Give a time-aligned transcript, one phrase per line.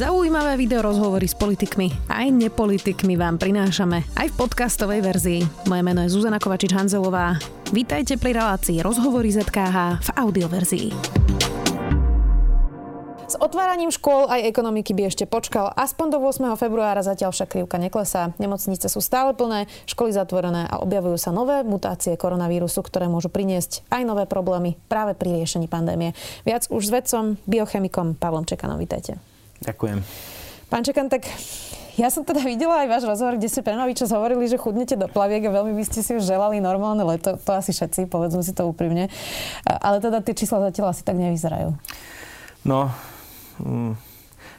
[0.00, 5.40] Zaujímavé video rozhovory s politikmi aj nepolitikmi vám prinášame aj v podcastovej verzii.
[5.68, 7.36] Moje meno je Zuzana Kovačič-Hanzelová.
[7.68, 10.88] Vítajte pri relácii Rozhovory ZKH v audioverzii.
[13.28, 16.48] S otváraním škôl aj ekonomiky by ešte počkal aspoň do 8.
[16.56, 18.32] februára, zatiaľ však krivka neklesá.
[18.40, 23.84] Nemocnice sú stále plné, školy zatvorené a objavujú sa nové mutácie koronavírusu, ktoré môžu priniesť
[23.92, 26.16] aj nové problémy práve pri riešení pandémie.
[26.48, 28.80] Viac už s vedcom, biochemikom Pavlom Čekanom.
[28.80, 29.39] Vítajte.
[29.64, 29.98] Ďakujem.
[30.70, 31.26] Pán Čekan, tak
[31.98, 34.96] ja som teda videla aj váš rozhovor, kde ste pre nový čas hovorili, že chudnete
[34.96, 37.36] do plaviek a veľmi by ste si už želali normálne leto.
[37.36, 39.12] To asi všetci, povedzme si to úprimne.
[39.66, 41.74] Ale teda tie čísla zatiaľ asi tak nevyzerajú.
[42.64, 42.92] No,
[43.60, 43.92] Mm,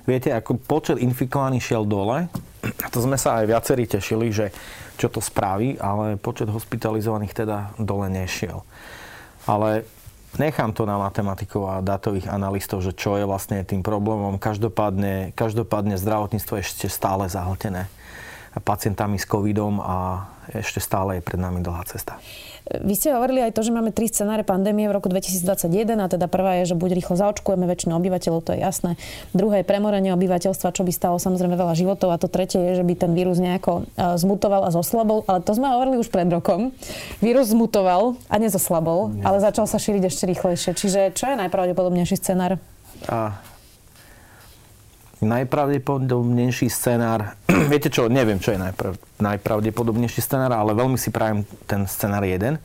[0.06, 2.30] viete, ako počet infikovaných šiel dole,
[2.94, 4.54] to sme sa aj viacerí tešili, že
[5.02, 8.62] čo to spraví, ale počet hospitalizovaných teda dole nešiel.
[9.50, 9.90] Ale
[10.38, 14.40] nechám to na matematikov a dátových analistov, že čo je vlastne tým problémom.
[14.40, 17.88] Každopádne, každopádne zdravotníctvo je ešte stále zahltené
[18.60, 22.20] pacientami s covidom a ešte stále je pred nami dlhá cesta.
[22.70, 26.30] Vy ste hovorili aj to, že máme tri scenáre pandémie v roku 2021 a teda
[26.30, 28.92] prvá je, že buď rýchlo zaočkujeme väčšinu obyvateľov, to je jasné.
[29.34, 32.86] Druhé je premorenie obyvateľstva, čo by stalo samozrejme veľa životov a to tretie je, že
[32.86, 36.72] by ten vírus nejako e, zmutoval a zoslabol, ale to sme hovorili už pred rokom.
[37.20, 39.26] Vírus zmutoval a nezoslabol, Nie.
[39.26, 40.72] ale začal sa šíriť ešte rýchlejšie.
[40.78, 42.62] Čiže čo je najpravdepodobnejší scenár?
[43.10, 43.42] A
[45.22, 47.38] najpravdepodobnejší scenár,
[47.72, 52.58] viete čo, neviem, čo je najprav, najpravdepodobnejší scenár, ale veľmi si prajem ten scenár 1.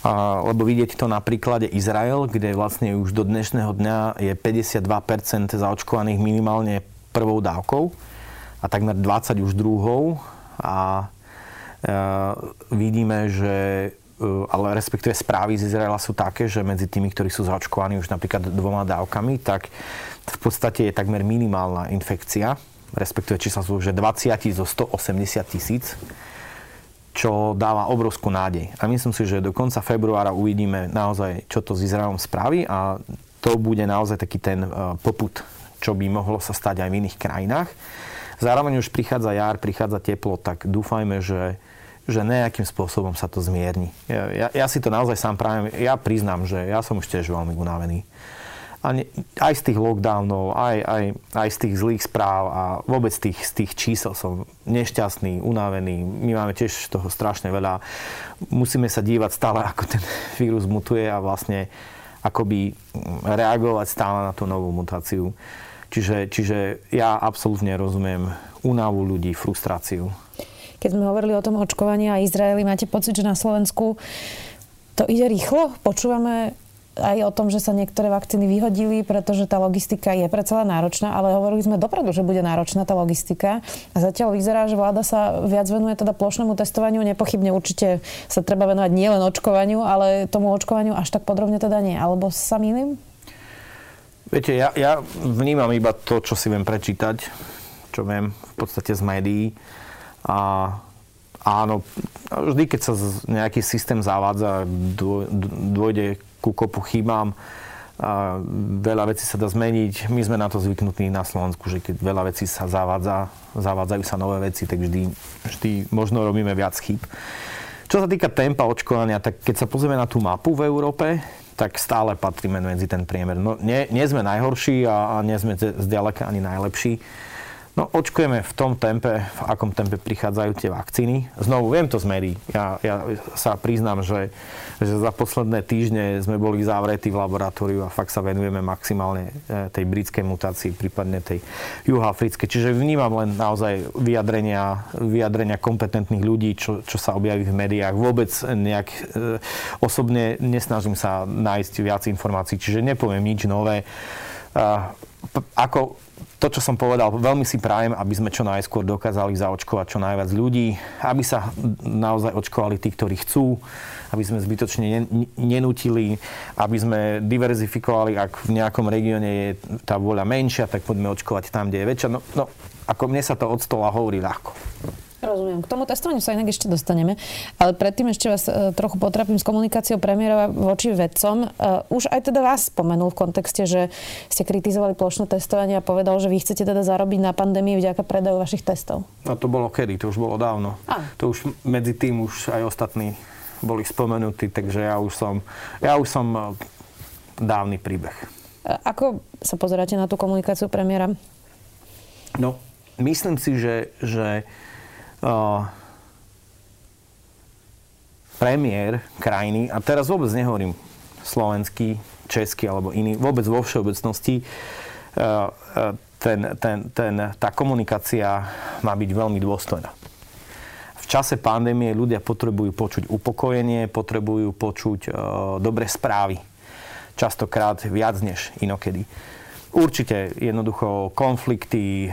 [0.00, 5.52] A, lebo vidieť to na príklade Izrael, kde vlastne už do dnešného dňa je 52%
[5.52, 6.80] zaočkovaných minimálne
[7.12, 7.92] prvou dávkou
[8.60, 10.16] a takmer 20 už druhou.
[10.56, 11.12] A
[11.84, 11.94] e,
[12.72, 13.56] vidíme, že
[14.52, 18.52] ale respektíve správy z Izraela sú také, že medzi tými, ktorí sú zaočkovaní už napríklad
[18.52, 19.72] dvoma dávkami, tak
[20.28, 22.60] v podstate je takmer minimálna infekcia,
[22.92, 25.96] respektíve čísla sú, že 20 zo 180 tisíc,
[27.16, 28.70] čo dáva obrovskú nádej.
[28.78, 33.02] A myslím si, že do konca februára uvidíme naozaj, čo to s Izraelom spraví a
[33.40, 34.68] to bude naozaj taký ten e,
[35.00, 35.42] poput,
[35.80, 37.68] čo by mohlo sa stať aj v iných krajinách.
[38.40, 41.56] Zároveň už prichádza jar, prichádza teplo, tak dúfajme, že,
[42.10, 43.94] že nejakým spôsobom sa to zmierni.
[44.10, 47.30] Ja, ja, ja si to naozaj sám prajem, ja priznám, že ja som už tiež
[47.30, 48.02] veľmi unavený
[48.88, 49.04] ne,
[49.36, 51.04] aj z tých lockdownov, aj, aj,
[51.36, 56.00] aj z tých zlých správ a vôbec tých, z tých čísel som nešťastný, unavený.
[56.00, 57.84] My máme tiež toho strašne veľa.
[58.48, 60.02] Musíme sa dívať stále, ako ten
[60.40, 61.68] vírus mutuje a vlastne
[62.24, 62.72] akoby
[63.28, 65.36] reagovať stále na tú novú mutáciu.
[65.90, 66.58] Čiže, čiže
[66.94, 68.32] ja absolútne rozumiem
[68.64, 70.08] únavu ľudí, frustráciu.
[70.80, 74.00] Keď sme hovorili o tom očkovaní a Izraeli, máte pocit, že na Slovensku
[74.96, 75.76] to ide rýchlo?
[75.84, 76.56] Počúvame
[76.98, 81.32] aj o tom, že sa niektoré vakcíny vyhodili, pretože tá logistika je predsa náročná, ale
[81.32, 83.64] hovorili sme dopredu, že bude náročná tá logistika.
[83.94, 87.00] A zatiaľ vyzerá, že vláda sa viac venuje teda plošnému testovaniu.
[87.06, 91.94] Nepochybne určite sa treba venovať nielen očkovaniu, ale tomu očkovaniu až tak podrobne teda nie.
[91.96, 93.00] Alebo sa mýlim?
[94.30, 97.16] Viete, ja, ja vnímam iba to, čo si viem prečítať,
[97.90, 99.44] čo viem v podstate z médií.
[100.26, 100.38] A
[101.44, 101.80] áno,
[102.28, 102.92] vždy, keď sa
[103.28, 104.68] nejaký systém zavádza,
[105.72, 107.32] dôjde ku kopu chybám.
[108.00, 108.40] A
[108.80, 110.08] veľa vecí sa dá zmeniť.
[110.08, 114.16] My sme na to zvyknutí na Slovensku, že keď veľa vecí sa zavádza, zavádzajú sa
[114.16, 115.12] nové veci, tak vždy,
[115.44, 116.96] vždy možno robíme viac chyb.
[117.92, 121.20] Čo sa týka tempa očkovania, tak keď sa pozrieme na tú mapu v Európe,
[121.60, 123.36] tak stále patríme medzi ten priemer.
[123.36, 126.96] No, nie, nie sme najhorší a, a nie sme zďaleka ani najlepší.
[127.78, 131.30] No, očkujeme v tom tempe, v akom tempe prichádzajú tie vakcíny.
[131.38, 132.34] Znovu, viem to z.
[132.50, 133.06] Ja, ja
[133.38, 134.34] sa priznám, že,
[134.82, 139.70] že za posledné týždne sme boli zavretí v laboratóriu a fakt sa venujeme maximálne e,
[139.70, 141.38] tej britskej mutácii, prípadne tej
[141.86, 142.50] juhoafrickej.
[142.50, 147.94] Čiže vnímam len naozaj vyjadrenia, vyjadrenia kompetentných ľudí, čo, čo sa objaví v médiách.
[147.94, 148.98] Vôbec nejak e,
[149.78, 153.86] osobne nesnažím sa nájsť viac informácií, čiže nepoviem nič nové.
[155.54, 156.09] Ako
[156.40, 160.30] to, čo som povedal, veľmi si prajem, aby sme čo najskôr dokázali zaočkovať čo najviac
[160.32, 160.72] ľudí,
[161.04, 161.52] aby sa
[161.84, 163.60] naozaj očkovali tí, ktorí chcú,
[164.16, 165.04] aby sme zbytočne
[165.36, 166.16] nenutili,
[166.56, 169.48] aby sme diverzifikovali, ak v nejakom regióne je
[169.84, 172.08] tá vôľa menšia, tak poďme očkovať tam, kde je väčšia.
[172.08, 172.48] No, no
[172.88, 174.56] ako mne sa to od stola hovorí ľahko.
[175.20, 175.60] Rozumiem.
[175.60, 177.20] K tomu testovaniu sa inak ešte dostaneme.
[177.60, 181.44] Ale predtým ešte vás e, trochu potrapím s komunikáciou premiérova voči vedcom.
[181.44, 181.48] E,
[181.92, 183.92] už aj teda vás spomenul v kontexte, že
[184.32, 188.40] ste kritizovali plošné testovanie a povedal, že vy chcete teda zarobiť na pandémii vďaka predaju
[188.40, 189.04] vašich testov.
[189.28, 190.00] A to bolo kedy?
[190.00, 190.80] To už bolo dávno.
[190.88, 191.04] A.
[191.20, 193.12] To už medzi tým už aj ostatní
[193.60, 195.44] boli spomenutí, takže ja už som,
[195.84, 196.40] ja už som e,
[197.36, 198.16] dávny príbeh.
[198.64, 201.12] Ako sa pozeráte na tú komunikáciu premiéra?
[202.36, 202.56] No,
[203.00, 204.44] myslím si, že, že
[208.40, 210.72] premiér krajiny, a teraz vôbec nehovorím
[211.20, 218.48] slovenský, český alebo iný, vôbec vo všeobecnosti, uh, uh, ten, ten, ten, tá komunikácia
[218.80, 219.92] má byť veľmi dôstojná.
[221.00, 225.14] V čase pandémie ľudia potrebujú počuť upokojenie, potrebujú počuť uh,
[225.60, 226.40] dobré správy.
[227.20, 229.04] Častokrát viac než inokedy.
[229.76, 232.08] Určite jednoducho konflikty,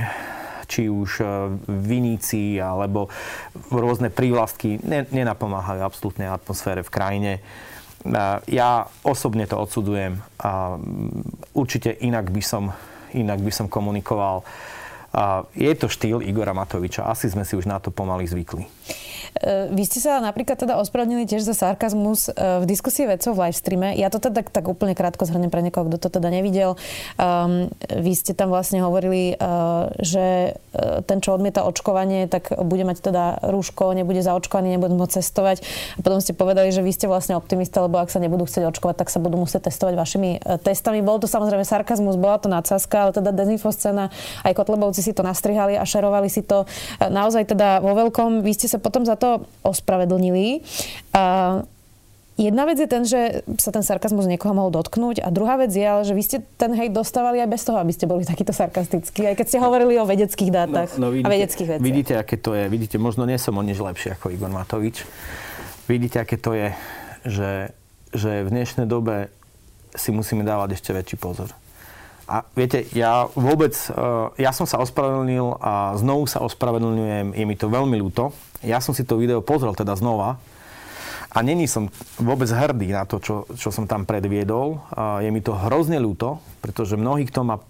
[0.67, 1.25] či už e,
[1.67, 3.09] viníci alebo
[3.71, 4.77] rôzne prívlastky
[5.11, 7.33] nenapomáhajú absolútne atmosfére v krajine.
[7.37, 7.41] E,
[8.51, 10.77] ja osobne to odsudzujem a
[11.55, 12.75] určite inak by som,
[13.15, 14.43] inak by som komunikoval.
[15.57, 17.09] Je to štýl Igora Matoviča.
[17.09, 18.76] Asi sme si už na to pomaly zvykli.
[19.37, 23.41] E, vy ste sa napríklad teda ospravedlnili tiež za sarkazmus e, v diskusii vedcov v
[23.47, 23.89] live streame.
[23.97, 26.79] Ja to teda tak úplne krátko zhrnem pre niekoho, kto to teda nevidel.
[27.19, 30.57] Um, vy ste tam vlastne hovorili, uh, že
[31.09, 35.65] ten, čo odmieta očkovanie, tak bude mať teda rúško, nebude zaočkovaný, nebude môcť cestovať.
[35.97, 38.95] A potom ste povedali, že vy ste vlastne optimista, lebo ak sa nebudú chcieť očkovať,
[39.01, 40.29] tak sa budú musieť testovať vašimi
[40.61, 41.01] testami.
[41.01, 44.13] Bol to samozrejme sarkazmus, bola to nadsázka, ale teda dezinfoscéna,
[44.45, 46.69] aj Kotlebovci si to nastrihali a šerovali si to
[47.01, 48.45] naozaj teda vo veľkom.
[48.45, 50.61] Vy ste sa potom za to ospravedlnili.
[51.13, 51.61] A
[52.37, 55.81] Jedna vec je ten, že sa ten sarkazmus niekoho mohol dotknúť a druhá vec je,
[55.81, 59.25] ale že vy ste ten hejt dostávali aj bez toho, aby ste boli takýto sarkastickí,
[59.25, 61.87] aj keď ste hovorili o vedeckých dátach no, no vidíte, a vedeckých veciach.
[61.89, 62.69] Vidíte, aké to je.
[62.69, 65.01] Vidíte, možno nie som o nič lepšie ako Igor Matovič.
[65.89, 66.77] Vidíte, aké to je,
[67.25, 67.73] že,
[68.13, 69.33] že v dnešnej dobe
[69.97, 71.49] si musíme dávať ešte väčší pozor.
[72.29, 73.89] A viete, ja vôbec, e,
[74.37, 78.29] ja som sa ospravedlnil a znovu sa ospravedlňujem, je mi to veľmi ľúto,
[78.65, 80.41] ja som si to video pozrel teda znova
[81.27, 84.81] a není som vôbec hrdý na to, čo, čo som tam predviedol.
[85.21, 87.61] Je mi to hrozne ľúto, pretože mnohí, kto ma,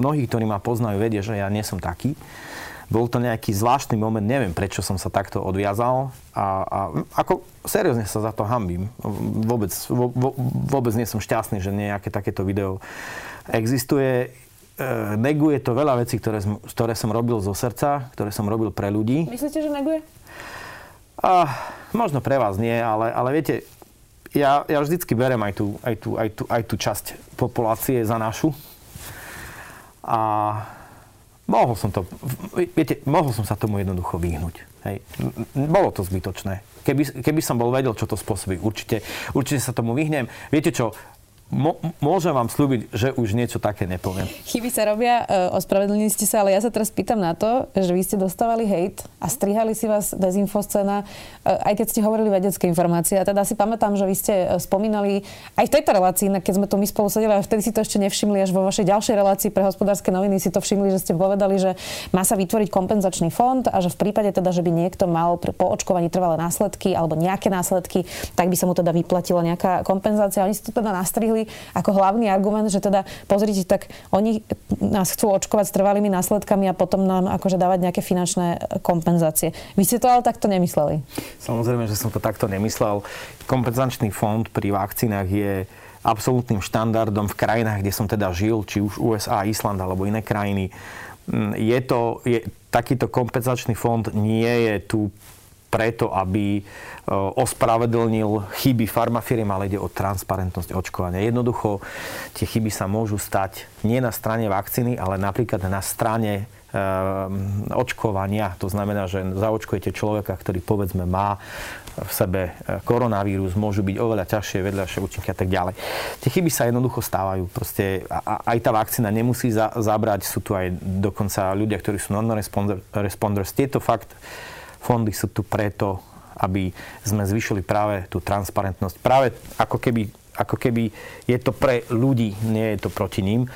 [0.00, 2.16] mnohí, ktorí ma poznajú, vedia, že ja nie som taký.
[2.86, 6.78] Bol to nejaký zvláštny moment, neviem, prečo som sa takto odviazal a, a
[7.18, 8.86] ako seriózne sa za to hambím.
[9.42, 10.14] Vôbec, vo,
[10.70, 12.78] vôbec nie som šťastný, že nejaké takéto video
[13.50, 14.30] existuje
[15.16, 19.24] neguje to veľa vecí, ktoré, ktoré som robil zo srdca, ktoré som robil pre ľudí.
[19.24, 20.04] Myslíte, že neguje?
[21.16, 21.48] A,
[21.96, 23.64] možno pre vás nie, ale, ale viete,
[24.36, 27.04] ja, ja vždycky berem aj tú, aj, tú, aj, tú, aj tú časť
[27.40, 28.52] populácie za našu.
[30.04, 30.18] A
[31.48, 32.04] mohol som to,
[32.76, 34.60] viete, mohol som sa tomu jednoducho vyhnúť.
[34.84, 35.00] Hej.
[35.56, 36.60] Bolo to zbytočné.
[36.86, 39.02] Keby, keby som bol vedel, čo to spôsobí, určite,
[39.34, 40.30] určite sa tomu vyhnem.
[40.54, 40.94] Viete čo,
[42.02, 44.26] môžem vám slúbiť, že už niečo také nepoviem.
[44.50, 47.94] Chyby sa robia, e, ospravedlnili ste sa, ale ja sa teraz pýtam na to, že
[47.94, 51.06] vy ste dostávali hejt a strihali si vás dezinfoscéna,
[51.46, 53.14] e, aj keď ste hovorili vedecké informácie.
[53.14, 55.22] A teda si pamätám, že vy ste e, spomínali
[55.54, 58.02] aj v tejto relácii, keď sme tu my spolu sedeli, a vtedy si to ešte
[58.02, 61.62] nevšimli, až vo vašej ďalšej relácii pre hospodárske noviny si to všimli, že ste povedali,
[61.62, 61.78] že
[62.10, 65.66] má sa vytvoriť kompenzačný fond a že v prípade teda, že by niekto mal po
[65.70, 68.02] očkovaní trvalé následky alebo nejaké následky,
[68.34, 70.42] tak by sa mu teda vyplatila nejaká kompenzácia.
[70.42, 74.40] Oni si to teda nastrihli použili ako hlavný argument, že teda pozrite, tak oni
[74.80, 79.52] nás chcú očkovať s trvalými následkami a potom nám akože dávať nejaké finančné kompenzácie.
[79.76, 81.04] Vy ste to ale takto nemysleli?
[81.44, 83.04] Samozrejme, že som to takto nemyslel.
[83.44, 85.68] Kompenzačný fond pri vakcínach je
[86.06, 90.70] absolútnym štandardom v krajinách, kde som teda žil, či už USA, Island alebo iné krajiny.
[91.26, 95.00] Mm, je to, je, takýto kompenzačný fond nie je tu
[95.70, 96.62] preto, aby
[97.06, 101.22] Eh, ospravedlnil chyby farmafiriem, ale ide o transparentnosť očkovania.
[101.22, 101.78] Jednoducho
[102.34, 106.78] tie chyby sa môžu stať nie na strane vakcíny, ale napríklad na strane eh,
[107.70, 108.58] očkovania.
[108.58, 111.38] To znamená, že zaočkujete človeka, ktorý povedzme má
[111.94, 115.78] v sebe eh, koronavírus, môžu byť oveľa ťažšie vedľajšie účinky a tak ďalej.
[116.26, 117.46] Tie chyby sa jednoducho stávajú.
[117.54, 120.26] Proste aj tá vakcína nemusí za, zabrať.
[120.26, 123.54] Sú tu aj dokonca ľudia, ktorí sú non-responders.
[123.54, 124.10] Tieto fakt
[124.86, 125.98] fondy sú tu preto,
[126.38, 126.70] aby
[127.02, 128.96] sme zvyšili práve tú transparentnosť.
[129.02, 130.06] Práve ako keby,
[130.38, 130.94] ako keby
[131.26, 133.50] je to pre ľudí, nie je to proti ním.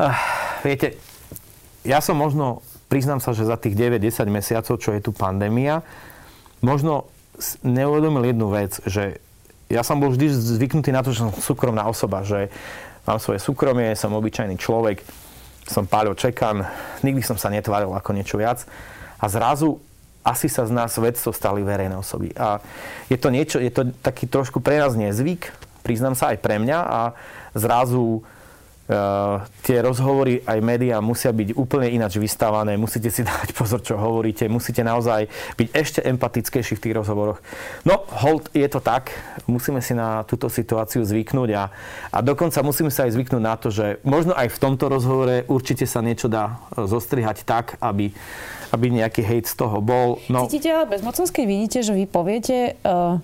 [0.00, 0.10] Uh,
[0.66, 0.98] viete,
[1.86, 5.86] ja som možno, priznám sa, že za tých 9-10 mesiacov, čo je tu pandémia,
[6.58, 7.06] možno
[7.62, 9.22] neuvedomil jednu vec, že
[9.68, 12.52] ja som bol vždy zvyknutý na to, že som súkromná osoba, že
[13.08, 15.00] mám svoje súkromie, som obyčajný človek,
[15.64, 16.66] som Páľo Čekan,
[17.06, 18.66] nikdy som sa netváril ako niečo viac.
[19.22, 19.78] A zrazu
[20.22, 22.30] asi sa z nás vedcov stali verejné osoby.
[22.38, 22.62] A
[23.10, 25.50] je to niečo, je to taký trošku pre nás nezvyk,
[25.82, 27.00] priznám sa aj pre mňa a
[27.58, 28.22] zrazu
[29.62, 34.46] tie rozhovory aj médiá musia byť úplne ináč vystávané, musíte si dať pozor, čo hovoríte,
[34.50, 37.38] musíte naozaj byť ešte empatickejší v tých rozhovoroch.
[37.86, 39.14] No, hold, je to tak,
[39.46, 41.64] musíme si na túto situáciu zvyknúť a,
[42.12, 45.88] a dokonca musíme sa aj zvyknúť na to, že možno aj v tomto rozhovore určite
[45.88, 48.12] sa niečo dá e, zostrihať tak, aby,
[48.70, 50.22] aby nejaký hejt z toho bol.
[50.30, 50.46] No.
[50.46, 52.56] Cítite ale bezmocnosť, keď vidíte, že vy poviete...
[52.84, 53.20] Uh.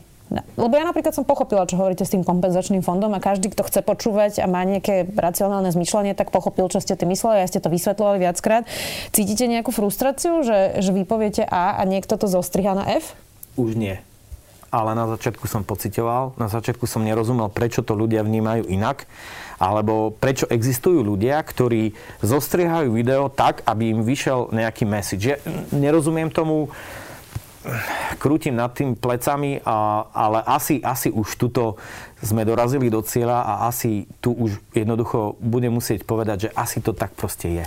[0.61, 3.81] Lebo ja napríklad som pochopila, čo hovoríte s tým kompenzačným fondom a každý, kto chce
[3.81, 7.73] počúvať a má nejaké racionálne zmyšľanie, tak pochopil, čo ste tým mysleli a ste to
[7.73, 8.69] vysvetľovali viackrát.
[9.13, 13.17] Cítite nejakú frustráciu, že, že vy poviete A a niekto to zostriha na F?
[13.57, 13.97] Už nie.
[14.69, 19.09] Ale na začiatku som pocitoval, na začiatku som nerozumel, prečo to ľudia vnímajú inak,
[19.57, 25.25] alebo prečo existujú ľudia, ktorí zostriehajú video tak, aby im vyšiel nejaký message.
[25.25, 25.37] Ja
[25.73, 26.69] nerozumiem tomu,
[28.19, 31.79] krútim nad tým plecami, a, ale asi, asi už tuto
[32.21, 36.93] sme dorazili do cieľa a asi tu už jednoducho budem musieť povedať, že asi to
[36.93, 37.67] tak proste je.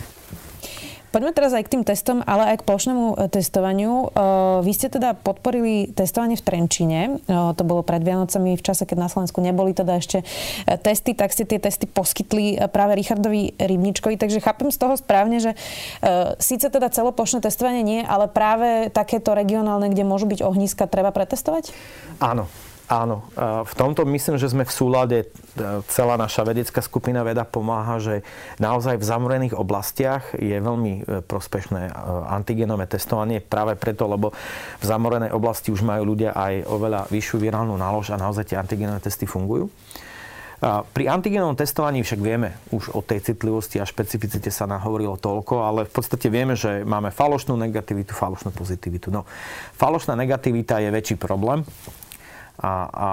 [1.11, 3.91] Poďme teraz aj k tým testom, ale aj k plošnému e, testovaniu.
[3.91, 4.23] E,
[4.63, 6.99] vy ste teda podporili testovanie v Trenčine.
[7.27, 10.23] E, to bolo pred Vianocami v čase, keď na Slovensku neboli teda ešte
[10.79, 14.15] testy, tak ste tie testy poskytli práve Richardovi Rybničkovi.
[14.15, 15.51] Takže chápem z toho správne, že
[16.39, 21.75] síce teda celoplošné testovanie nie, ale práve takéto regionálne, kde môžu byť ohniska, treba pretestovať?
[22.23, 22.47] Áno.
[22.91, 25.25] Áno, v tomto myslím, že sme v súlade, e,
[25.87, 28.19] celá naša vedecká skupina veda pomáha, že
[28.59, 31.91] naozaj v zamorených oblastiach je veľmi e, prospešné e,
[32.27, 34.35] antigenové testovanie práve preto, lebo
[34.83, 38.99] v zamorenej oblasti už majú ľudia aj oveľa vyššiu virálnu nálož a naozaj tie antigenové
[38.99, 39.71] testy fungujú.
[40.61, 45.89] Pri antigenovom testovaní však vieme už o tej citlivosti a špecificite sa nahovorilo toľko, ale
[45.89, 49.09] v podstate vieme, že máme falošnú negativitu, falošnú pozitivitu.
[49.09, 49.25] No,
[49.73, 51.65] falošná negativita je väčší problém,
[52.61, 53.07] a, a,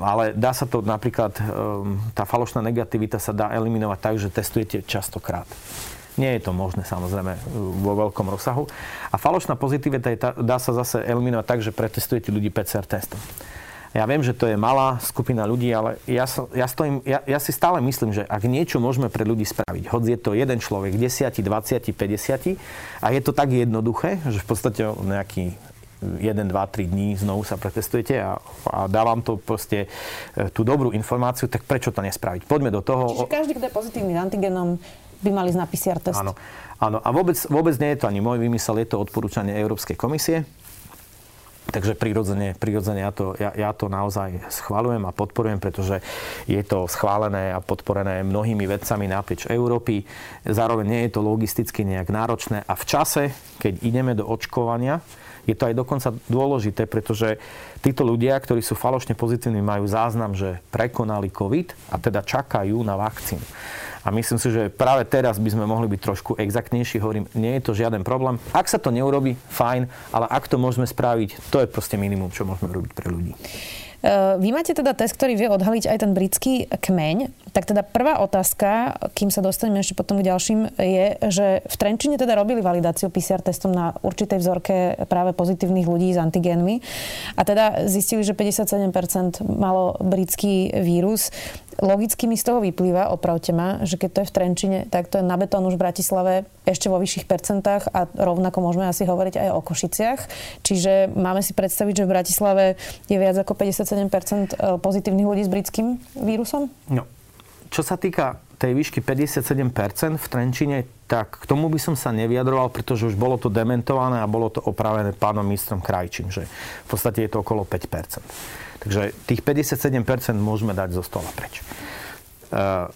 [0.00, 4.80] ale dá sa to napríklad, um, tá falošná negativita sa dá eliminovať tak, že testujete
[4.88, 5.44] častokrát.
[6.16, 7.36] Nie je to možné samozrejme
[7.84, 8.64] vo veľkom rozsahu.
[9.12, 13.20] A falošná pozitivita je, dá sa zase eliminovať tak, že pretestujete ľudí PCR testom.
[13.92, 17.48] Ja viem, že to je malá skupina ľudí, ale ja, ja, stojím, ja, ja si
[17.48, 21.32] stále myslím, že ak niečo môžeme pre ľudí spraviť, hoď je to jeden človek, 10,
[21.40, 22.60] 20, 50
[23.00, 25.56] a je to tak jednoduché, že v podstate nejaký
[26.02, 28.36] 1, 2, 3 dní znovu sa pretestujete a,
[28.68, 29.88] a dávam to proste
[30.36, 32.44] e, tú dobrú informáciu, tak prečo to nespraviť?
[32.44, 33.08] Poďme do toho.
[33.08, 34.76] Čiže každý, kto je pozitívny antigenom,
[35.24, 36.20] by mali ísť na PCR test.
[36.20, 36.36] Áno.
[36.76, 37.00] Áno.
[37.00, 40.44] A vôbec, vôbec nie je to ani môj vymysel, je to odporúčanie Európskej komisie.
[41.66, 45.98] Takže prirodzene, prirodzene ja, to, ja, ja to naozaj schválujem a podporujem, pretože
[46.46, 50.06] je to schválené a podporené mnohými vedcami naprieč Európy.
[50.46, 53.22] Zároveň nie je to logisticky nejak náročné a v čase,
[53.58, 55.02] keď ideme do očkovania,
[55.46, 57.38] je to aj dokonca dôležité, pretože
[57.80, 62.98] títo ľudia, ktorí sú falošne pozitívni, majú záznam, že prekonali COVID a teda čakajú na
[62.98, 63.46] vakcínu.
[64.06, 67.02] A myslím si, že práve teraz by sme mohli byť trošku exaktnejší.
[67.02, 68.38] Hovorím, nie je to žiaden problém.
[68.54, 72.46] Ak sa to neurobi, fajn, ale ak to môžeme spraviť, to je proste minimum, čo
[72.46, 73.34] môžeme robiť pre ľudí.
[74.06, 77.45] Eh, vy máte teda test, ktorý vie odhaliť aj ten britský kmeň.
[77.56, 82.20] Tak teda prvá otázka, kým sa dostaneme ešte potom k ďalším, je, že v Trenčine
[82.20, 84.76] teda robili validáciu PCR testom na určitej vzorke
[85.08, 86.84] práve pozitívnych ľudí s antigénmi.
[87.32, 91.32] A teda zistili, že 57% malo britský vírus.
[91.80, 95.20] Logicky mi z toho vyplýva, opravte ma, že keď to je v Trenčine, tak to
[95.20, 99.32] je na betón už v Bratislave ešte vo vyšších percentách a rovnako môžeme asi hovoriť
[99.40, 100.20] aj o Košiciach.
[100.60, 102.64] Čiže máme si predstaviť, že v Bratislave
[103.08, 106.68] je viac ako 57% e, pozitívnych ľudí s britským vírusom?
[106.92, 107.04] No,
[107.76, 112.72] čo sa týka tej výšky 57% v Trenčine, tak k tomu by som sa nevyjadroval,
[112.72, 117.28] pretože už bolo to dementované a bolo to opravené pánom ministrom Krajčím, že v podstate
[117.28, 118.24] je to okolo 5%.
[118.80, 119.92] Takže tých 57%
[120.40, 121.60] môžeme dať zo stola preč.
[122.48, 122.88] Uh,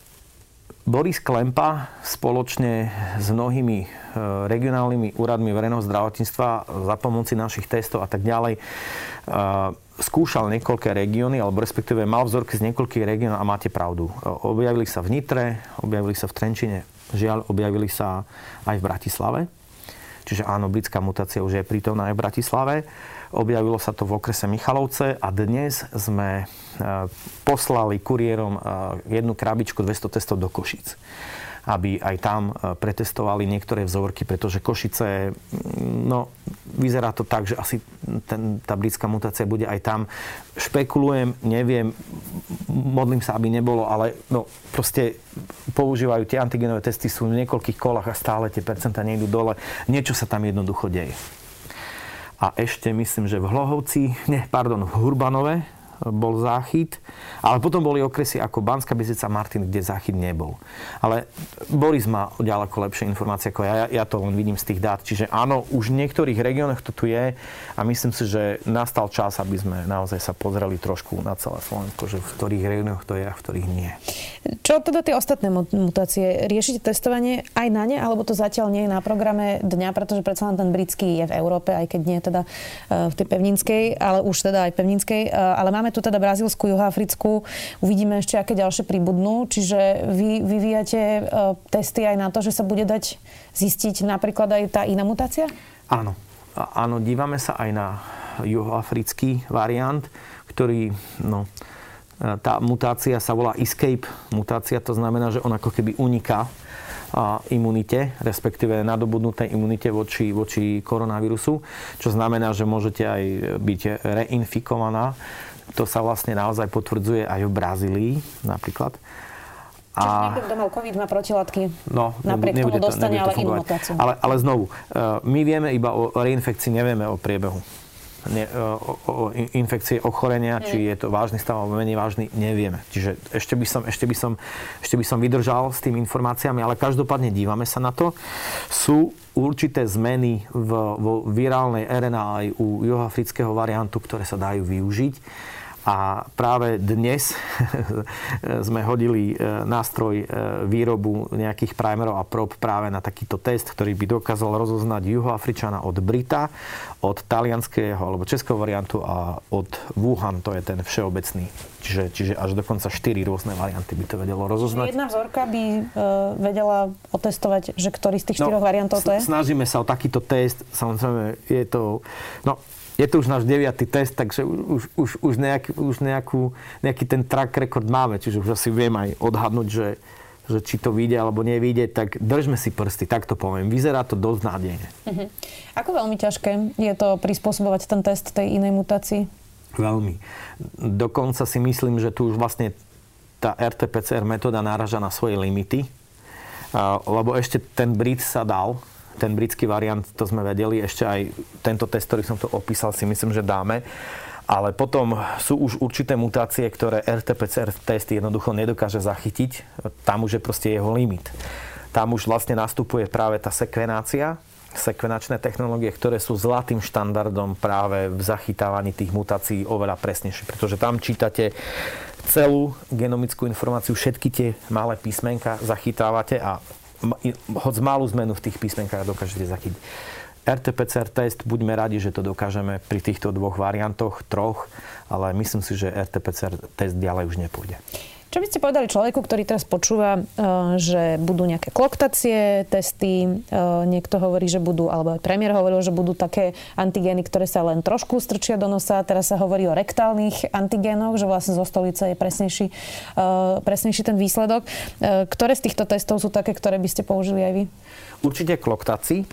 [0.89, 2.89] Boris Klempa spoločne
[3.21, 3.87] s mnohými e,
[4.49, 8.61] regionálnymi úradmi verejného zdravotníctva za pomoci našich testov a tak ďalej e,
[10.01, 14.09] skúšal niekoľké regióny, alebo respektíve mal vzorky z niekoľkých regiónov a máte pravdu.
[14.25, 16.79] Objavili sa v Nitre, objavili sa v Trenčine,
[17.13, 18.25] žiaľ, objavili sa
[18.65, 19.41] aj v Bratislave.
[20.25, 22.75] Čiže áno, britská mutácia už je prítomná aj v Bratislave.
[23.35, 26.45] Objavilo sa to v okrese Michalovce a dnes sme e,
[27.43, 28.61] poslali kuriérom e,
[29.11, 30.95] jednu krabičku 200 testov do Košíc
[31.67, 35.35] aby aj tam e, pretestovali niektoré vzorky, pretože Košice,
[35.85, 36.33] no,
[36.77, 37.83] vyzerá to tak, že asi
[38.25, 40.01] ten, tá britská mutácia bude aj tam.
[40.57, 41.93] Špekulujem, neviem,
[42.71, 45.21] modlím sa, aby nebolo, ale no, proste
[45.77, 49.59] používajú tie antigenové testy, sú v niekoľkých kolách a stále tie percentá nejdú dole.
[49.91, 51.13] Niečo sa tam jednoducho deje.
[52.41, 56.97] A ešte myslím, že v Hlohovci, nie, pardon, v Hurbanove bol záchyt,
[57.45, 60.57] ale potom boli okresy ako Banská Bystrica Martin, kde záchyt nebol.
[61.05, 61.29] Ale
[61.69, 65.03] Boris má ďaleko lepšie informácie ako ja, ja to len vidím z tých dát.
[65.03, 67.37] Čiže áno, už v niektorých regiónoch to tu je
[67.77, 72.09] a myslím si, že nastal čas, aby sme naozaj sa pozreli trošku na celé Slovensko,
[72.09, 73.91] že v ktorých regiónoch to je a v ktorých nie.
[74.65, 76.49] Čo teda tie ostatné mutácie?
[76.49, 80.49] Riešite testovanie aj na ne, alebo to zatiaľ nie je na programe dňa, pretože predsa
[80.49, 82.49] len ten britský je v Európe, aj keď nie teda e,
[83.11, 85.23] v tej pevninskej, ale už teda aj pevninskej.
[85.29, 87.45] E, ale máme tu teda brazílsku, juhoafrickú.
[87.83, 89.47] Uvidíme ešte, aké ďalšie pribudnú.
[89.47, 91.23] Čiže vy vyvíjate e,
[91.69, 93.19] testy aj na to, že sa bude dať
[93.55, 95.51] zistiť napríklad aj tá iná mutácia?
[95.91, 96.15] Áno.
[96.55, 97.87] Áno, dívame sa aj na
[98.43, 100.03] juhoafrický variant,
[100.51, 100.91] ktorý,
[101.23, 101.47] no,
[102.21, 104.05] tá mutácia sa volá escape
[104.35, 106.51] mutácia, to znamená, že on ako keby uniká
[107.51, 111.59] imunite, respektíve nadobudnutej imunite voči, voči koronavírusu,
[111.99, 113.23] čo znamená, že môžete aj
[113.59, 115.19] byť reinfikovaná.
[115.79, 118.97] To sa vlastne naozaj potvrdzuje aj v Brazílii napríklad.
[119.99, 120.03] A...
[120.03, 121.63] Čiže niekto, kto mal COVID, má protilátky.
[121.91, 123.99] No, napriek tomu dostane ale inú mutáciu.
[123.99, 127.59] Ale, ale znovu, e, my vieme iba o reinfekcii, nevieme o priebehu
[128.29, 129.15] ne, o, o
[129.57, 130.65] infekcie, ochorenia, mm.
[130.69, 132.85] či je to vážny stav alebo menej vážny, nevieme.
[132.93, 134.33] Čiže ešte by, som, ešte, by som,
[134.85, 138.13] ešte by som vydržal s tými informáciami, ale každopádne dívame sa na to.
[138.69, 145.15] Sú určité zmeny v, vo virálnej RNA aj u juhoafrického variantu, ktoré sa dajú využiť
[145.85, 147.33] a práve dnes
[148.67, 150.25] sme hodili e, nástroj e,
[150.69, 155.97] výrobu nejakých primerov a prób práve na takýto test, ktorý by dokázal rozoznať juhoafričana od
[156.05, 156.53] Brita,
[157.01, 161.49] od talianského alebo českého variantu a od Wuhan, to je ten všeobecný.
[161.81, 164.93] Čiže, čiže až dokonca 4 rôzne varianty by to vedelo rozoznať.
[164.93, 165.81] Jedna vzorka by e,
[166.37, 169.25] vedela otestovať, že ktorý z tých no, štyroch variantov to je?
[169.25, 170.61] Snažíme sa o takýto test.
[170.77, 172.05] Samozrejme, je to...
[172.45, 172.61] No,
[173.01, 176.53] je to už náš deviatý test, takže už, už, už, nejak, už nejakú,
[176.85, 179.89] nejaký ten track record máme, čiže už asi viem aj odhadnúť, že,
[180.53, 183.73] že či to vyjde alebo nevyjde, tak držme si prsty, tak to poviem.
[183.73, 184.89] Vyzerá to dosť nádejne.
[185.09, 185.27] Uh-huh.
[185.81, 189.25] Ako veľmi ťažké je to prispôsobovať ten test tej inej mutácii?
[189.81, 190.21] Veľmi.
[190.77, 192.77] Dokonca si myslím, že tu už vlastne
[193.41, 195.89] tá RT-PCR metóda náraža na svoje limity,
[197.09, 198.77] lebo ešte ten Brit sa dal,
[199.21, 201.21] ten britský variant, to sme vedeli, ešte aj
[201.61, 203.85] tento test, ktorý som to opísal, si myslím, že dáme.
[204.51, 209.63] Ale potom sú už určité mutácie, ktoré RT-PCR test jednoducho nedokáže zachytiť.
[210.03, 211.23] Tam už je proste jeho limit.
[211.95, 214.43] Tam už vlastne nastupuje práve tá sekvenácia,
[214.75, 220.47] sekvenačné technológie, ktoré sú zlatým štandardom práve v zachytávaní tých mutácií oveľa presnejšie.
[220.47, 221.55] Pretože tam čítate
[222.31, 226.63] celú genomickú informáciu, všetky tie malé písmenka zachytávate a
[227.57, 229.81] hoď malú zmenu v tých písmenkách dokážete zachytiť.
[230.41, 234.73] RT-PCR test, buďme radi, že to dokážeme pri týchto dvoch variantoch, troch,
[235.13, 237.77] ale myslím si, že RT-PCR test ďalej už nepôjde.
[238.31, 243.31] Čo by ste povedali človeku, ktorý teraz počúva, e, že budú nejaké kloktacie, testy, e,
[243.91, 247.83] niekto hovorí, že budú, alebo aj premiér hovoril, že budú také antigény, ktoré sa len
[247.83, 249.03] trošku strčia do nosa.
[249.03, 252.73] Teraz sa hovorí o rektálnych antigénoch, že vlastne zo stolice je presnejší, e,
[253.67, 254.63] presnejší ten výsledok.
[255.03, 257.63] Ktoré z týchto testov sú také, ktoré by ste použili aj vy?
[258.23, 259.27] Určite kloktáci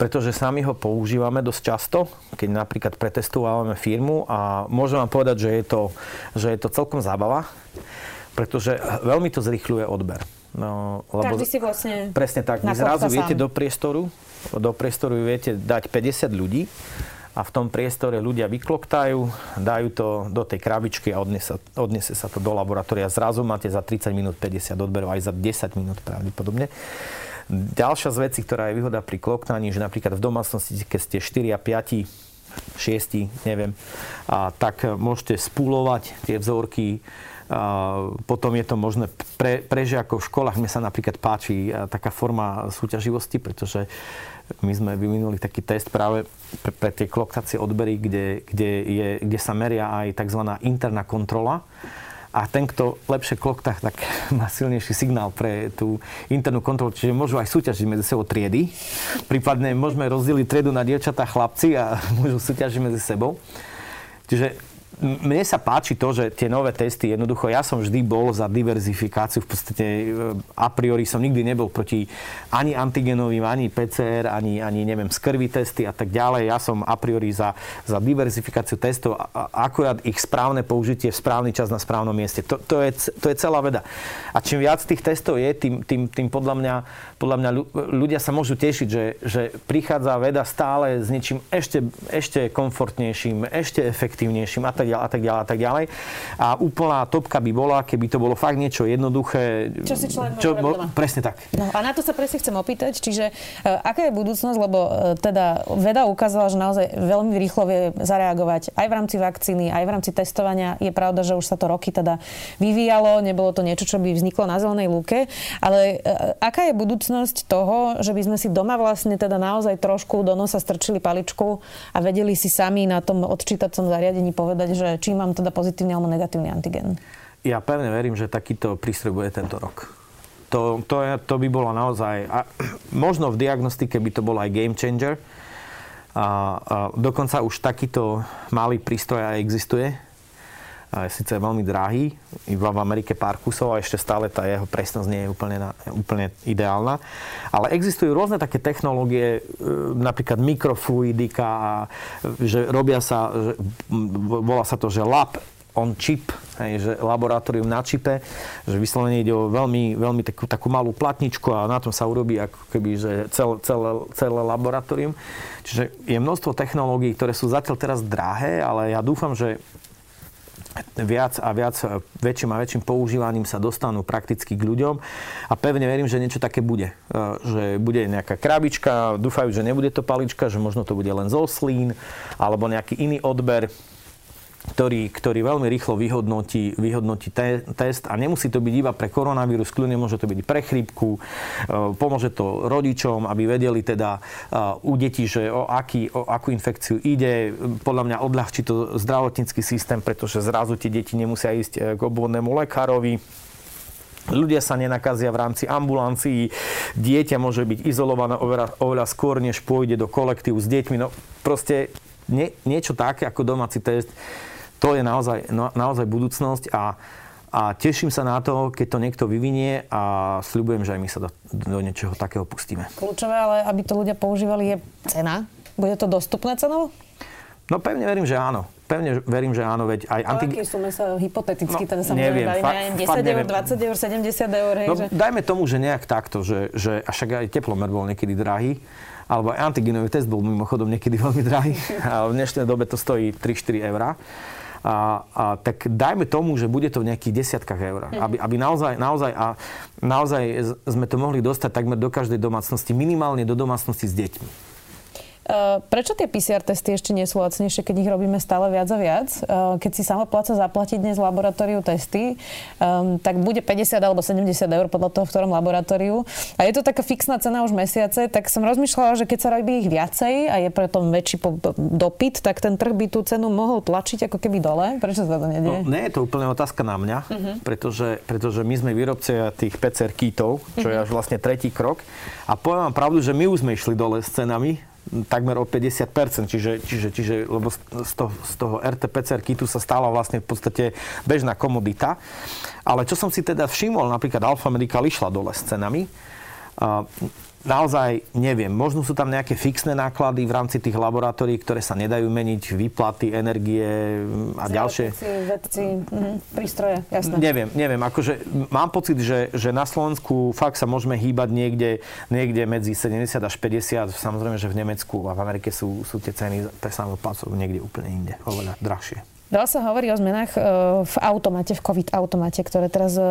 [0.00, 2.08] pretože sami ho používame dosť často,
[2.40, 5.80] keď napríklad pretestujeme firmu a môžem vám povedať, že je to,
[6.32, 7.44] že je to celkom zábava,
[8.32, 10.24] pretože veľmi to zrychľuje odber.
[10.56, 12.64] No, lebo Každý si vlastne Presne tak.
[12.64, 14.08] Vy zrazu viete do priestoru,
[14.56, 16.64] do priestoru viete dať 50 ľudí
[17.36, 19.20] a v tom priestore ľudia vykloktajú,
[19.60, 23.06] dajú to do tej krabičky a odnese, odnese sa to do laboratória.
[23.06, 26.66] Zrazu máte za 30 minút 50 odberov, aj za 10 minút pravdepodobne.
[27.50, 31.50] Ďalšia z vecí, ktorá je výhoda pri kloknaní, že napríklad v domácnosti, keď ste 4
[31.50, 32.06] a 5,
[32.78, 33.74] 6, neviem,
[34.30, 37.02] a tak môžete spúlovať tie vzorky,
[37.50, 40.54] a potom je to možné pre, pre žiakov v školách.
[40.62, 43.90] Mne sa napríklad páči taká forma súťaživosti, pretože
[44.62, 46.30] my sme vyvinuli taký test práve
[46.62, 50.46] pre, pre tie kloktacie odbery, kde, kde, je, kde sa meria aj tzv.
[50.62, 51.66] interná kontrola
[52.30, 53.98] a ten, kto lepšie kloktá, tak
[54.38, 55.98] má silnejší signál pre tú
[56.30, 56.94] internú kontrolu.
[56.94, 58.70] Čiže môžu aj súťažiť medzi sebou triedy.
[59.26, 63.42] Prípadne môžeme rozdeliť triedu na dievčatá chlapci a môžu súťažiť medzi sebou.
[64.30, 64.69] Čiže
[65.00, 69.40] mne sa páči to, že tie nové testy, jednoducho, ja som vždy bol za diverzifikáciu,
[69.40, 70.04] v podstate e,
[70.54, 72.04] a priori som nikdy nebol proti
[72.52, 76.52] ani antigenovým, ani PCR, ani, ani neviem, skrvy testy a tak ďalej.
[76.52, 77.56] Ja som a priori za,
[77.88, 82.44] za diverzifikáciu testov, a, akurát ich správne použitie v správny čas na správnom mieste.
[82.44, 83.80] To, to, je, to je celá veda.
[84.36, 86.74] A čím viac tých testov je, tým, tým, tým podľa, mňa,
[87.16, 87.50] podľa mňa
[87.96, 93.80] ľudia sa môžu tešiť, že, že prichádza veda stále s niečím ešte, ešte komfortnejším, ešte
[93.88, 95.84] efektívnejším a tak ďalej a tak ďalej a tak ďalej.
[96.40, 99.70] A úplná topka by bola, keby to bolo fakt niečo jednoduché.
[99.86, 101.38] Čo si človek čo, bo, Presne tak.
[101.54, 104.90] No a na to sa presne chcem opýtať, čiže uh, aká je budúcnosť, lebo uh,
[105.14, 109.90] teda veda ukázala, že naozaj veľmi rýchlo vie zareagovať aj v rámci vakcíny, aj v
[109.90, 110.80] rámci testovania.
[110.82, 112.18] Je pravda, že už sa to roky teda
[112.58, 115.30] vyvíjalo, nebolo to niečo, čo by vzniklo na zelenej lúke,
[115.62, 120.24] ale uh, aká je budúcnosť toho, že by sme si doma vlastne teda naozaj trošku
[120.24, 121.60] do nosa strčili paličku
[121.92, 126.10] a vedeli si sami na tom odčítacom zariadení povedať, že či mám teda pozitívny alebo
[126.10, 126.98] negatívny antigen?
[127.40, 129.88] Ja pevne verím, že takýto prístroj bude tento rok.
[130.50, 132.26] To, to, je, to by bolo naozaj...
[132.26, 132.44] A
[133.06, 135.16] možno v diagnostike by to bol aj game changer.
[136.10, 136.26] A, a
[136.98, 139.94] dokonca už takýto malý prístroj aj existuje
[140.90, 142.10] je síce veľmi drahý,
[142.50, 145.70] iba v Amerike pár kusov a ešte stále tá jeho presnosť nie je úplne, na,
[145.94, 146.98] úplne ideálna.
[147.54, 149.40] Ale existujú rôzne také technológie, e,
[149.94, 151.72] napríklad mikrofluidika, a,
[152.42, 153.52] že robia sa, že,
[154.26, 155.38] volá sa to, že lab
[155.78, 158.18] on chip, hej, že laboratórium na čipe,
[158.66, 162.42] že vyslovene ide o veľmi, veľmi takú, takú malú platničku a na tom sa urobí
[162.42, 165.14] ako keby, že cel, celé, celé laboratórium.
[165.62, 169.62] Čiže je množstvo technológií, ktoré sú zatiaľ teraz drahé, ale ja dúfam, že
[170.96, 174.94] viac a viac e, väčším a väčším používaním sa dostanú prakticky k ľuďom
[175.50, 176.94] a pevne verím, že niečo také bude.
[177.10, 181.26] E, že bude nejaká krabička, dúfajú, že nebude to palička, že možno to bude len
[181.26, 181.98] zoslín
[182.38, 183.68] alebo nejaký iný odber
[184.60, 189.72] ktorý, ktorý veľmi rýchlo vyhodnotí, vyhodnotí te, test a nemusí to byť iba pre koronavírus,
[189.72, 191.18] kľudne môže to byť pre chrípku, e,
[191.96, 194.20] pomôže to rodičom, aby vedeli teda e,
[194.84, 197.56] u detí, že o, aký, o akú infekciu ide.
[197.80, 202.52] Podľa mňa odľahčí to zdravotnícky systém, pretože zrazu tie deti nemusia ísť e, k obvodnému
[202.60, 203.16] lekárovi.
[204.28, 206.52] Ľudia sa nenakazia v rámci ambulancií,
[207.00, 211.00] dieťa môže byť izolované oveľa, oveľa skôr, než pôjde do kolektívu s deťmi.
[211.00, 211.08] No
[211.40, 211.88] proste
[212.28, 214.12] nie, niečo také ako domáci test
[214.80, 216.96] to je naozaj, no, naozaj budúcnosť a,
[217.52, 220.02] a teším sa na to, keď to niekto vyvinie a
[220.40, 222.88] sľubujem, že aj my sa do, do niečoho takého pustíme.
[222.96, 224.76] Kľúčové, ale aby to ľudia používali, je
[225.12, 225.44] cena.
[225.76, 226.90] Bude to dostupné cenovo?
[227.70, 228.66] No pevne verím, že áno.
[228.90, 230.20] Pevne verím, že áno, veď aj...
[230.26, 230.50] Antig...
[230.58, 232.98] aké sume sa hypoteticky no, ten samozrejme neviem, bavíme?
[232.98, 234.74] 10 fakt eur, 20 eur, 70 eur?
[234.74, 235.04] Hej, no, že...
[235.14, 238.82] Dajme tomu, že nejak takto, že, že a však aj teplomer bol niekedy drahý,
[239.30, 243.30] alebo aj antigenový test bol mimochodom niekedy veľmi drahý, ale v dnešnej dobe to stojí
[243.30, 244.18] 3-4 eurá
[244.80, 248.02] a, a tak dajme tomu, že bude to v nejakých desiatkách eur.
[248.08, 248.20] Mm.
[248.20, 249.46] Aby, aby naozaj, naozaj, a
[250.00, 250.42] naozaj
[250.88, 254.69] sme to mohli dostať takmer do každej domácnosti, minimálne do domácnosti s deťmi.
[255.50, 258.98] Eh, prečo tie PCR testy ešte nie sú lacnejšie, keď ich robíme stále viac a
[259.00, 259.28] viac?
[259.40, 262.36] Eh, keď si samopláca zaplatiť dnes laboratóriu testy,
[262.78, 266.28] ehm, tak bude 50 alebo 70 eur podľa toho, v ktorom laboratóriu.
[266.54, 269.80] A je to taká fixná cena už mesiace, tak som rozmýšľala, že keď sa robí
[269.80, 271.40] ich viacej a je preto väčší
[271.74, 274.86] dopyt, tak ten trh by tú cenu mohol tlačiť ako keby dole.
[275.00, 275.82] Prečo sa to nedieje?
[275.82, 277.54] No, nie je to úplne otázka na mňa, uh-huh.
[277.64, 280.92] pretože, pretože my sme výrobcovia tých PCR kitov, čo uh-huh.
[280.92, 282.04] je až vlastne tretí krok.
[282.44, 284.89] A poviem vám pravdu, že my už sme išli dole s cenami,
[285.26, 290.06] takmer o 50%, čiže, čiže, čiže lebo z toho, z toho RT-PCR kitu sa stala
[290.08, 290.84] vlastne v podstate
[291.26, 292.16] bežná komodita.
[292.86, 296.06] Ale čo som si teda všimol, napríklad Alfa Medical išla dole s cenami,
[297.64, 298.72] naozaj neviem.
[298.72, 303.32] Možno sú tam nejaké fixné náklady v rámci tých laboratórií, ktoré sa nedajú meniť, výplaty,
[303.34, 303.84] energie
[304.56, 305.06] a Zdravotníci, ďalšie.
[305.48, 307.34] vedci, mm, prístroje, jasné.
[307.36, 308.00] Neviem, neviem.
[308.00, 308.40] Akože
[308.72, 311.90] mám pocit, že, že na Slovensku fakt sa môžeme hýbať niekde,
[312.32, 314.12] niekde medzi 70 až 50.
[314.12, 318.08] Samozrejme, že v Nemecku a v Amerike sú, sú tie ceny pre samoplácov niekde úplne
[318.08, 319.39] inde, oveľa drahšie.
[319.50, 320.60] Veľa sa hovorí o zmenách e,
[321.02, 323.26] v automate, v COVID automate, ktoré teraz e,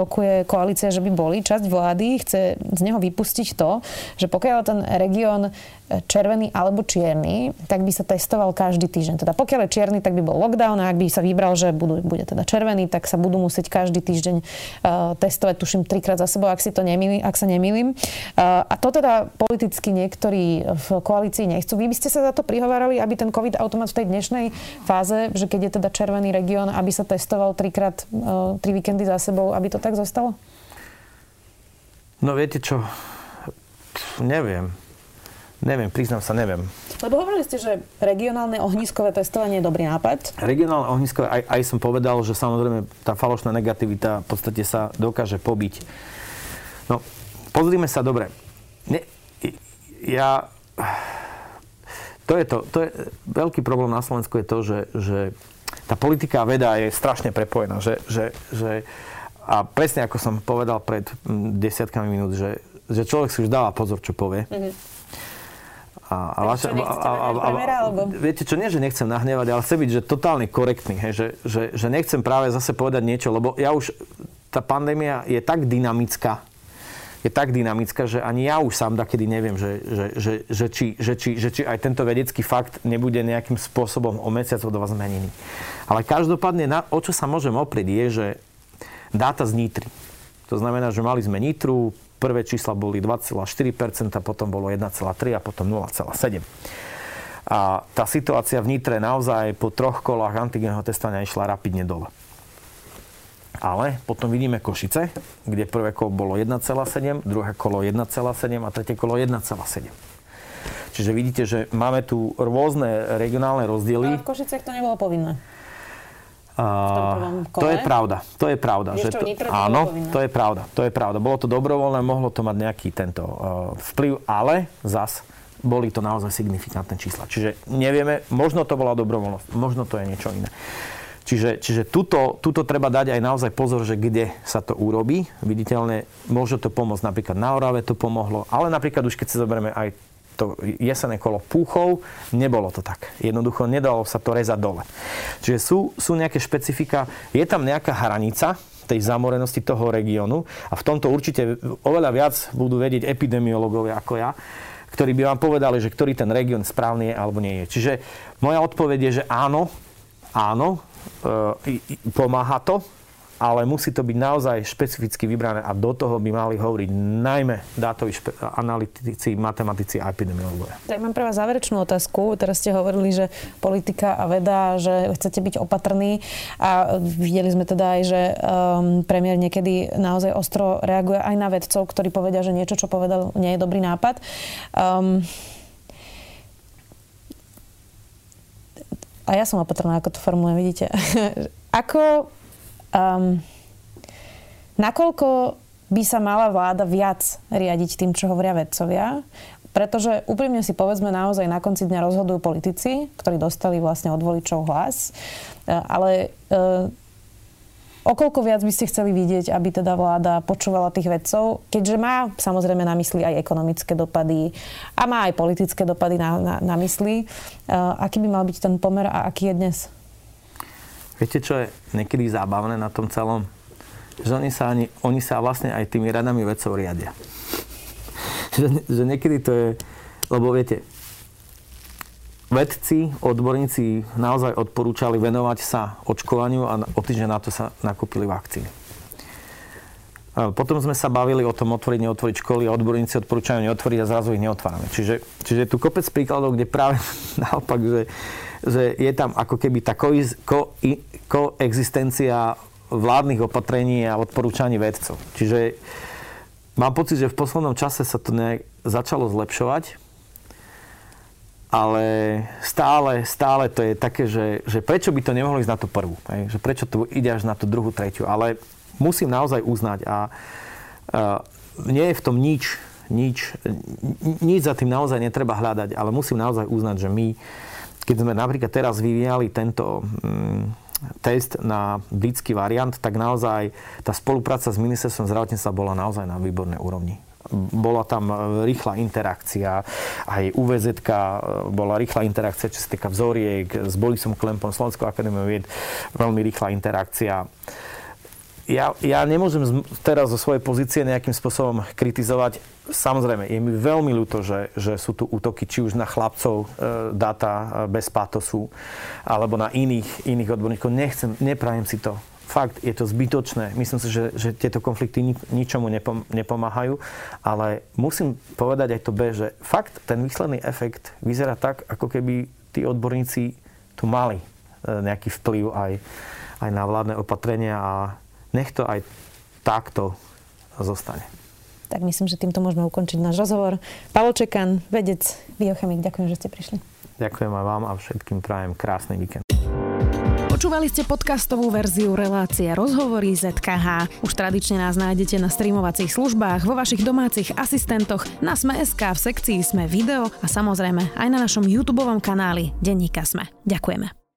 [0.00, 1.44] rokuje koalícia, že by boli.
[1.44, 3.84] Časť vlády chce z neho vypustiť to,
[4.16, 5.52] že pokiaľ ten región
[5.88, 9.24] červený alebo čierny, tak by sa testoval každý týždeň.
[9.24, 12.04] Teda pokiaľ je čierny, tak by bol lockdown a ak by sa vybral, že budú,
[12.04, 14.44] bude teda červený, tak sa budú musieť každý týždeň
[15.16, 17.96] testovať, tuším, trikrát za sebou, ak, si to nemýlim, ak sa nemýlim.
[18.36, 21.80] A to teda politicky niektorí v koalícii nechcú.
[21.80, 24.44] Vy by ste sa za to prihovárali, aby ten COVID automat v tej dnešnej
[24.84, 29.18] fáze, že keď je teda červený región, aby sa testoval trikrát, uh, tri víkendy za
[29.18, 30.38] sebou, aby to tak zostalo?
[32.18, 32.82] No viete čo,
[34.18, 34.70] neviem.
[35.58, 36.62] Neviem, priznám sa, neviem.
[37.02, 40.38] Lebo hovorili ste, že regionálne ohniskové testovanie je dobrý nápad.
[40.38, 45.42] Regionálne ohniskové, aj, aj som povedal, že samozrejme tá falošná negativita v podstate sa dokáže
[45.42, 45.82] pobiť.
[46.86, 47.02] No,
[47.50, 48.30] pozrime sa dobre.
[48.86, 49.02] Ne,
[50.06, 50.46] ja...
[52.28, 52.88] To je to, to je,
[53.24, 55.18] veľký problém na Slovensku je to, že, že
[55.88, 57.80] tá politika a veda je strašne prepojená.
[57.80, 58.72] Že, že, že,
[59.48, 61.08] a presne ako som povedal pred
[61.56, 62.60] desiatkami minút, že,
[62.92, 64.44] že človek si už dáva pozor, čo povie.
[64.52, 64.98] Mm-hmm
[66.08, 67.48] A, a, vaša, a, a, a, a,
[67.84, 68.08] alebo...
[68.08, 71.62] Viete čo, nie, že nechcem nahnevať, ale chcem byť že totálne korektný, hej, že, že,
[71.76, 73.92] že nechcem práve zase povedať niečo, lebo ja už,
[74.48, 76.47] tá pandémia je tak dynamická,
[77.28, 80.86] je tak dynamická, že ani ja už sám takedy neviem, že, že, že, že, či,
[80.96, 84.90] že, či, že či aj tento vedecký fakt nebude nejakým spôsobom o mesiac od vás
[84.90, 85.28] zmenený.
[85.86, 88.26] Ale každopádne, na, o čo sa môžem oprieť, je, že
[89.12, 89.88] dáta z Nitry.
[90.48, 95.70] To znamená, že mali sme Nitru, Prvé čísla boli 2,4%, potom bolo 1,3% a potom
[95.70, 96.42] 0,7%.
[97.48, 102.10] A tá situácia v Nitre naozaj po troch kolách antigenného testovania išla rapidne dole.
[103.58, 105.10] Ale potom vidíme Košice,
[105.46, 107.98] kde prvé kolo bolo 1,7, druhé kolo 1,7
[108.62, 109.90] a tretie kolo 1,7.
[110.94, 114.18] Čiže vidíte, že máme tu rôzne regionálne rozdiely.
[114.18, 115.38] Ale v Košicech to nebolo povinné.
[116.58, 118.98] Uh, to je pravda, to je pravda.
[118.98, 121.22] že to, áno, to je pravda, to je pravda.
[121.22, 123.38] Bolo to dobrovoľné, mohlo to mať nejaký tento uh,
[123.94, 125.22] vplyv, ale zas
[125.62, 127.30] boli to naozaj signifikantné čísla.
[127.30, 130.50] Čiže nevieme, možno to bola dobrovoľnosť, možno to je niečo iné.
[131.28, 135.28] Čiže, čiže tuto, tuto treba dať aj naozaj pozor, že kde sa to urobí.
[135.44, 139.68] Viditeľne môže to pomôcť napríklad na Orave to pomohlo, ale napríklad už keď si zoberieme
[139.76, 139.92] aj
[140.40, 142.00] to jesené kolo púchov,
[142.32, 143.12] nebolo to tak.
[143.20, 144.86] Jednoducho nedalo sa to rezať dole.
[145.44, 148.56] Čiže sú, sú nejaké špecifika, je tam nejaká hranica
[148.88, 154.32] tej zamorenosti toho regiónu a v tomto určite oveľa viac budú vedieť epidemiológovia ako ja,
[154.96, 157.76] ktorí by vám povedali, že ktorý ten región správny je alebo nie je.
[157.76, 157.92] Čiže
[158.40, 159.68] moja odpoveď je, že áno,
[160.32, 160.80] áno,
[162.14, 162.82] pomáha to,
[163.38, 166.90] ale musí to byť naozaj špecificky vybrané a do toho by mali hovoriť
[167.22, 170.74] najmä dátoví špe- analytici, matematici a epidemiológovia.
[170.90, 172.34] Tak mám pre vás záverečnú otázku.
[172.34, 173.30] Teraz ste hovorili, že
[173.62, 176.18] politika a veda, že chcete byť opatrní
[176.58, 181.86] a videli sme teda aj, že um, premiér niekedy naozaj ostro reaguje aj na vedcov,
[181.86, 184.18] ktorí povedia, že niečo, čo povedal, nie je dobrý nápad.
[184.74, 185.22] Um,
[189.28, 190.86] a ja som opatrná, ako to formulujem, vidíte.
[191.84, 192.32] ako
[192.88, 193.44] Um,
[194.80, 197.20] nakoľko by sa mala vláda viac
[197.52, 199.24] riadiť tým, čo hovoria vedcovia,
[199.76, 204.68] pretože úprimne si povedzme naozaj na konci dňa rozhodujú politici, ktorí dostali vlastne od voličov
[204.68, 205.12] hlas,
[205.68, 206.58] e, ale e,
[208.08, 212.80] Okoľko viac by ste chceli vidieť, aby teda vláda počúvala tých vedcov, keďže má samozrejme
[212.80, 214.56] na mysli aj ekonomické dopady
[214.96, 217.28] a má aj politické dopady na, na, na mysli.
[217.68, 219.76] Uh, aký by mal byť ten pomer a aký je dnes?
[221.20, 223.44] Viete, čo je niekedy zábavné na tom celom?
[224.24, 227.12] Že oni sa, ani, oni sa vlastne aj tými radami vedcov riadia.
[228.56, 229.66] že, že niekedy to je...
[230.32, 230.80] Lebo viete,
[232.48, 238.68] vedci, odborníci naozaj odporúčali venovať sa očkovaniu a o týždeň na to sa nakúpili vakcíny.
[240.54, 244.38] Potom sme sa bavili o tom otvoriť, neotvoriť školy a odborníci odporúčajú neotvoriť a zrazu
[244.38, 244.86] ich neotvárame.
[244.94, 247.02] Čiže, čiže je tu kopec príkladov, kde práve
[247.42, 248.02] naopak, že
[248.64, 250.10] že je tam ako keby tá ko,
[250.42, 250.74] ko,
[251.30, 252.58] koexistencia
[252.88, 255.20] vládnych opatrení a odporúčaní vedcov.
[255.36, 255.76] Čiže
[256.74, 260.00] mám pocit, že v poslednom čase sa to nejak začalo zlepšovať,
[261.68, 262.04] ale
[262.64, 266.16] stále, stále to je také, že, že prečo by to nemohlo ísť na tú prvú,
[266.32, 266.48] hej?
[266.48, 268.56] že prečo to ide až na tú druhú, tretiu, ale
[268.96, 270.18] musím naozaj uznať a, a
[271.84, 272.80] nie je v tom nič,
[273.12, 273.52] nič,
[274.40, 277.26] nič za tým naozaj netreba hľadať, ale musím naozaj uznať, že my
[278.08, 280.72] keď sme napríklad teraz vyvíjali tento mm,
[281.20, 283.68] test na britský variant, tak naozaj
[284.00, 288.28] tá spolupráca s ministerstvom zdravotníctva bola naozaj na výbornej úrovni bola tam
[288.64, 289.80] rýchla interakcia,
[290.28, 291.00] aj UVZ
[291.72, 295.64] bola rýchla interakcia, čo sa týka vzoriek, s Borisom Klempom, Slovenskou akadémiou vied,
[296.16, 297.48] veľmi rýchla interakcia
[298.68, 302.60] ja, ja nemôžem teraz zo svojej pozície nejakým spôsobom kritizovať.
[302.92, 306.66] Samozrejme, je mi veľmi ľúto, že, že sú tu útoky či už na chlapcov e,
[307.16, 308.68] data e, bez pátosu,
[309.24, 310.92] alebo na iných, iných odborníkov.
[310.92, 312.20] Nechcem, neprajem si to.
[312.48, 313.72] Fakt, je to zbytočné.
[313.76, 317.00] Myslím si, že, že tieto konflikty ni, ničomu nepom, nepomáhajú,
[317.40, 322.48] ale musím povedať aj to B, že fakt ten výsledný efekt vyzerá tak, ako keby
[322.72, 323.56] tí odborníci
[323.96, 324.44] tu mali e,
[324.84, 325.92] nejaký vplyv aj,
[326.64, 327.94] aj na vládne opatrenia a
[328.52, 329.04] nech to aj
[329.66, 330.16] takto
[330.78, 331.24] zostane.
[331.88, 333.80] Tak myslím, že týmto môžeme ukončiť náš rozhovor.
[334.12, 335.24] Paolo Čekan, vedec,
[335.56, 336.76] biochemik, ďakujem, že ste prišli.
[337.18, 339.42] Ďakujem aj vám a všetkým prajem krásny víkend.
[340.58, 344.10] Počúvali ste podcastovú verziu relácie Rozhovory ZKH.
[344.26, 349.62] Už tradične nás nájdete na streamovacích službách, vo vašich domácich asistentoch, na Sme.sk, v sekcii
[349.62, 353.46] Sme video a samozrejme aj na našom YouTube kanáli Denníka Sme.
[353.70, 354.27] Ďakujeme.